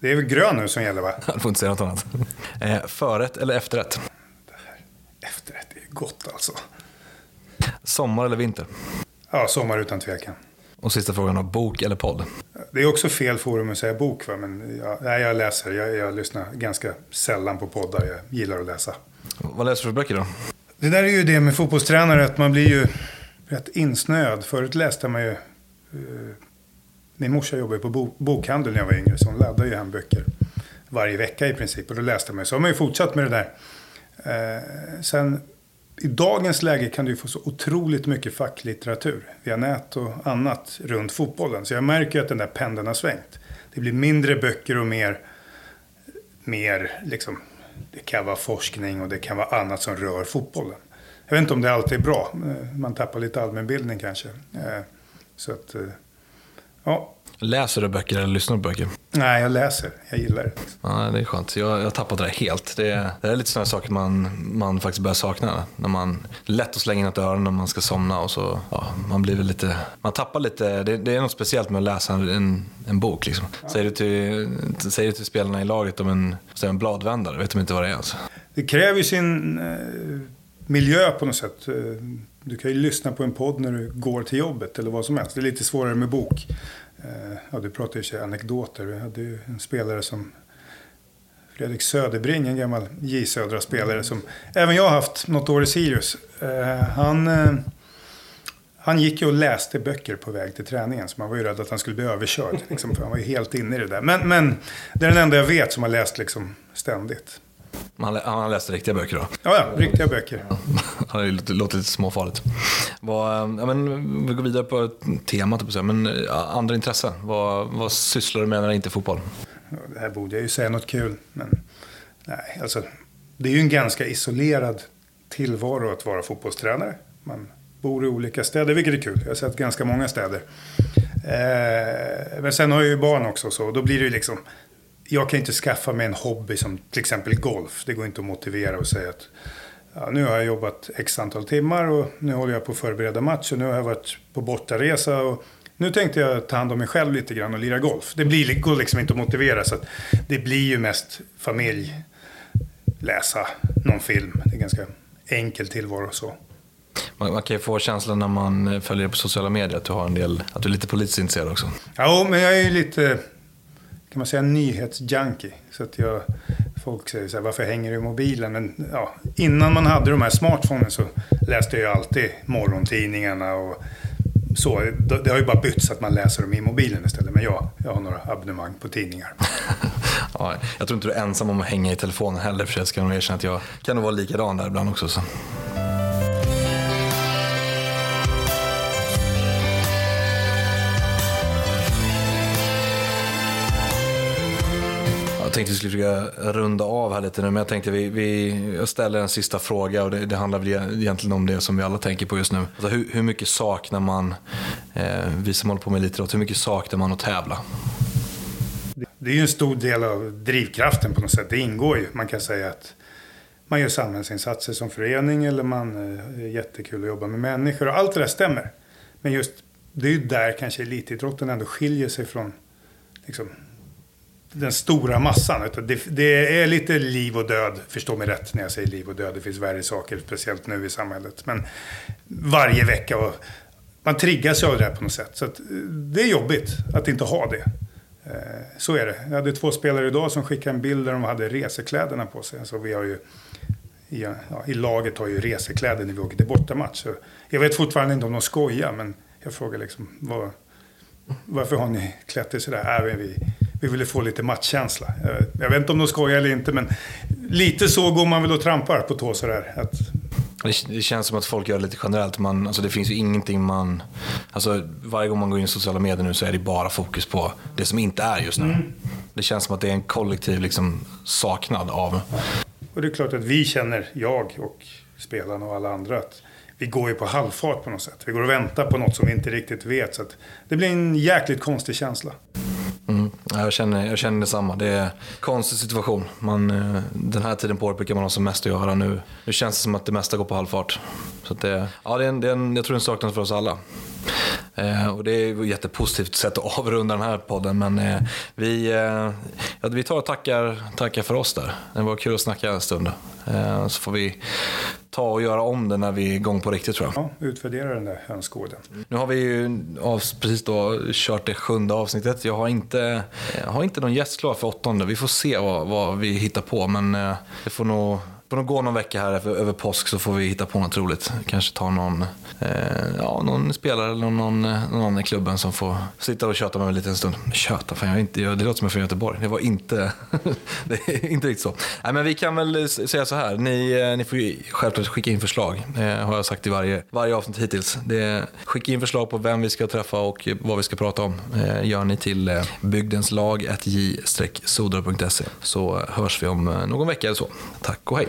[0.00, 1.14] Det är väl grön nu som gäller va?
[1.34, 2.06] Du får inte säga något annat.
[2.60, 4.00] Eh, förrätt eller efterrätt?
[5.20, 6.52] Efterrätt är gott alltså.
[7.82, 8.66] Sommar eller vinter?
[9.30, 10.34] Ja, sommar utan tvekan.
[10.80, 12.24] Och sista frågan då, bok eller podd?
[12.72, 15.72] Det är också fel forum att säga bok va, men jag, nej, jag läser.
[15.72, 18.06] Jag, jag lyssnar ganska sällan på poddar.
[18.06, 18.94] Jag gillar att läsa.
[19.38, 20.26] Vad läser du för böcker då?
[20.76, 22.86] Det där är ju det med fotbollstränare, att man blir ju
[23.46, 24.44] rätt insnöad.
[24.44, 25.30] Förut läste man ju...
[25.30, 25.36] Eh,
[27.16, 29.90] min morsa jobbade på bo bokhandel när jag var yngre, så hon laddade ju hem
[29.90, 30.24] böcker
[30.88, 31.90] varje vecka i princip.
[31.90, 32.46] Och då läste man ju.
[32.46, 33.48] Så har man ju fortsatt med det där.
[34.16, 34.62] Eh,
[35.02, 35.40] sen
[36.02, 40.80] i dagens läge kan du ju få så otroligt mycket facklitteratur via nät och annat
[40.84, 41.66] runt fotbollen.
[41.66, 43.38] Så jag märker ju att den där pendeln har svängt.
[43.74, 45.18] Det blir mindre böcker och mer,
[46.44, 47.40] mer liksom
[47.90, 50.78] det kan vara forskning och det kan vara annat som rör fotbollen.
[51.26, 52.32] Jag vet inte om det alltid är bra.
[52.34, 54.28] Eh, man tappar lite allmänbildning kanske.
[54.28, 54.80] Eh,
[55.36, 55.82] så att, eh,
[56.84, 57.14] ja.
[57.38, 58.88] Läser du böcker eller lyssnar du på böcker?
[59.10, 59.90] Nej, jag läser.
[60.10, 60.52] Jag gillar det.
[60.82, 61.56] Ja, det är skönt.
[61.56, 62.76] Jag har tappat det där helt.
[62.76, 65.64] Det är, det är lite sådana saker man, man faktiskt börjar sakna.
[65.76, 68.30] När man, det är lätt att slänga in ett öron när man ska somna och
[68.30, 71.78] så, ja, man blir väl lite, man tappar lite, det, det är något speciellt med
[71.78, 73.46] att läsa en, en bok liksom.
[73.62, 73.68] Ja.
[73.68, 77.60] Säger, du till, säger du till spelarna i laget om en, en bladvändare, vet de
[77.60, 78.16] inte vad det är ens.
[78.54, 80.18] Det kräver ju sin eh,
[80.66, 81.68] miljö på något sätt.
[81.68, 81.74] Eh,
[82.44, 85.16] du kan ju lyssna på en podd när du går till jobbet eller vad som
[85.16, 85.34] helst.
[85.34, 86.46] Det är lite svårare med bok.
[87.04, 88.84] Eh, ja, du pratar ju anekdoter.
[88.84, 90.32] Vi hade ju en spelare som
[91.56, 94.22] Fredrik Söderbring, en gammal J Södra-spelare som
[94.54, 96.16] även jag har haft något år i Sirius.
[96.40, 97.54] Eh, han, eh,
[98.76, 101.60] han gick ju och läste böcker på väg till träningen så man var ju rädd
[101.60, 102.58] att han skulle bli överkörd.
[102.68, 104.00] Liksom, för han var ju helt inne i det där.
[104.00, 104.56] Men, men
[104.94, 107.40] det är den enda jag vet som har läst liksom ständigt.
[107.96, 109.26] Han, han läste riktiga böcker då?
[109.42, 110.44] Ja, ja riktiga böcker.
[111.12, 112.42] Ja, det låter lite småfarligt.
[113.00, 114.90] Vad, ja, men, vi går vidare på
[115.26, 117.12] temat, men andra intressen.
[117.22, 119.20] Vad, vad sysslar du med när det inte är fotboll?
[119.94, 121.62] Det här borde jag ju säga något kul, men
[122.24, 122.82] nej, alltså.
[123.36, 124.82] Det är ju en ganska isolerad
[125.28, 126.94] tillvaro att vara fotbollstränare.
[127.24, 127.46] Man
[127.80, 129.20] bor i olika städer, vilket är kul.
[129.22, 130.40] Jag har sett ganska många städer.
[131.24, 134.38] Eh, men sen har jag ju barn också, så då blir det ju liksom...
[135.08, 137.82] Jag kan inte skaffa mig en hobby som till exempel golf.
[137.86, 139.28] Det går inte att motivera och säga att
[139.94, 143.20] ja, nu har jag jobbat x antal timmar och nu håller jag på att förbereda
[143.20, 145.44] match och nu har jag varit på bortaresa och
[145.76, 148.12] nu tänkte jag ta hand om mig själv lite grann och lira golf.
[148.16, 149.86] Det blir, går liksom inte att motivera så att
[150.28, 151.94] det blir ju mest familj,
[152.98, 153.46] läsa
[153.84, 154.42] någon film.
[154.44, 154.86] Det är ganska
[155.26, 156.34] enkel tillvaro så.
[157.16, 160.06] Man, man, kan ju få känslan när man följer på sociala medier att du, har
[160.06, 161.70] en del, att du är lite politiskt intresserad också.
[161.96, 163.18] Ja, men jag är ju lite,
[164.14, 165.52] kan man säga, nyhetsjunkie.
[165.70, 166.22] Så att jag,
[166.84, 168.52] folk säger så här, varför hänger du i mobilen?
[168.52, 171.02] Men ja, innan man hade de här smartphonen så
[171.48, 173.82] läste jag alltid morgontidningarna och
[174.56, 174.82] så.
[175.24, 177.34] Det har ju bara bytt så att man läser dem i mobilen istället.
[177.34, 179.34] Men jag, jag har några abonnemang på tidningar.
[180.38, 182.66] ja, jag tror inte du är ensam om att hänga i telefonen heller.
[182.66, 185.08] För jag ska nog erkänna att jag kan nog vara likadan där ibland också.
[185.08, 185.20] Så.
[195.54, 198.88] Tänkte vi skulle försöka runda av här lite nu, men jag tänkte vi, vi jag
[198.88, 201.82] ställer en sista fråga och det, det handlar väl e- egentligen om det som vi
[201.82, 202.58] alla tänker på just nu.
[202.58, 204.34] Alltså hur, hur mycket saknar man,
[204.94, 205.04] eh,
[205.44, 207.60] vi som håller på med elitidrott, hur mycket saknar man att tävla?
[209.18, 211.50] Det är ju en stor del av drivkraften på något sätt.
[211.50, 212.06] Det ingår ju.
[212.12, 212.94] Man kan säga att
[213.68, 217.98] man gör samhällsinsatser som förening eller man eh, är jättekul att jobba med människor och
[217.98, 218.72] allt det där stämmer.
[219.20, 219.52] Men just
[219.92, 222.52] det är ju där kanske elitidrotten ändå skiljer sig från
[223.26, 223.48] liksom,
[224.54, 225.60] den stora massan.
[225.82, 229.16] Det, det, är lite liv och död, förstå mig rätt när jag säger liv och
[229.16, 229.34] död.
[229.34, 231.46] Det finns värre saker, speciellt nu i samhället.
[231.46, 231.62] Men
[232.26, 233.34] varje vecka, och
[234.02, 235.30] man triggas av det här på något sätt.
[235.32, 235.46] Så
[235.90, 237.64] det är jobbigt att inte ha det.
[238.24, 239.16] Eh, så är det.
[239.28, 242.58] Jag hade två spelare idag som skickade en bild där de hade resekläderna på sig.
[242.58, 243.18] Alltså vi har ju,
[244.08, 247.02] i, ja, i laget har ju resekläder när vi åker till bortamatch.
[247.02, 247.14] Så
[247.48, 250.50] jag vet fortfarande inte om de skojar, men jag frågar liksom var,
[251.44, 253.08] varför har ni klätt er sådär?
[253.10, 253.36] Äh, vi,
[253.84, 255.06] vi ville få lite matchkänsla.
[255.60, 256.88] Jag vet inte om de skojar eller inte, men
[257.48, 259.72] lite så går man väl och trampar på tå sådär.
[259.76, 259.92] Att...
[260.88, 262.38] Det, känns som att folk gör det lite generellt.
[262.38, 264.02] Man, alltså det finns ju ingenting man...
[264.52, 267.26] Alltså varje gång man går in i sociala medier nu så är det bara fokus
[267.26, 268.64] på det som inte är just nu.
[268.64, 268.92] Mm.
[269.34, 272.20] Det känns som att det är en kollektiv liksom, saknad av...
[272.94, 274.78] Och det är klart att vi känner, jag och
[275.18, 276.42] spelarna och alla andra, att
[276.78, 278.18] vi går ju på halvfart på något sätt.
[278.26, 280.14] Vi går och väntar på något som vi inte riktigt vet.
[280.14, 280.24] Så
[280.68, 282.32] det blir en jäkligt konstig känsla.
[283.50, 284.76] Jag, känner, jag känner detsamma.
[284.76, 286.24] Det är en konstig situation.
[286.38, 288.94] Man, eh, den här tiden på året brukar man ha som mest att göra.
[288.94, 291.00] Nu, nu känns det som att det mesta går på halvfart.
[291.42, 293.34] Så det, ja, det är en, det är en, jag tror det är en saknad
[293.34, 293.78] för oss alla.
[294.74, 297.78] Eh, och det är ett jättepositivt sätt att avrunda den här podden.
[297.78, 298.20] Men eh,
[298.54, 299.30] vi, eh,
[299.80, 301.74] ja, vi tar och tackar, tackar för oss där.
[301.94, 303.10] Det var kul att snacka en stund.
[303.46, 304.38] Eh, så får vi
[305.14, 307.24] ta och göra om det när vi är igång på riktigt tror jag.
[307.24, 308.78] Ja, utvärdera den där hönsgården.
[309.08, 309.80] Nu har vi ju
[310.40, 312.44] precis då kört det sjunde avsnittet.
[312.44, 313.22] Jag har inte,
[313.64, 315.04] jag har inte någon gäst klar för åttonde.
[315.04, 316.86] Vi får se vad, vad vi hittar på.
[316.86, 318.18] Men eh, det får nog
[318.50, 320.96] får nog gå någon vecka här över, över påsk så får vi hitta på något
[320.96, 321.32] roligt.
[321.46, 322.22] Kanske ta någon,
[322.60, 322.68] eh,
[323.18, 326.78] ja, någon spelare eller någon, någon eh, annan i klubben som får sitta och köta
[326.78, 327.34] med mig en liten stund.
[327.52, 327.94] Köta?
[327.94, 329.38] Fan, jag inte, det låter som jag är från Göteborg.
[329.40, 330.12] Det var inte,
[330.84, 331.74] det är inte riktigt så.
[332.04, 333.56] Nej, men vi kan väl säga så här.
[333.56, 335.82] Ni, eh, ni får ju självklart skicka in förslag.
[335.96, 337.98] Eh, har jag sagt i varje, varje avsnitt hittills.
[338.06, 341.22] Det, skicka in förslag på vem vi ska träffa och eh, vad vi ska prata
[341.22, 341.40] om.
[341.56, 347.34] Eh, gör ni till eh, bygdenslag.j-sodra.se så eh, hörs vi om eh, någon vecka eller
[347.34, 347.48] så.
[347.80, 348.28] Tack och hej.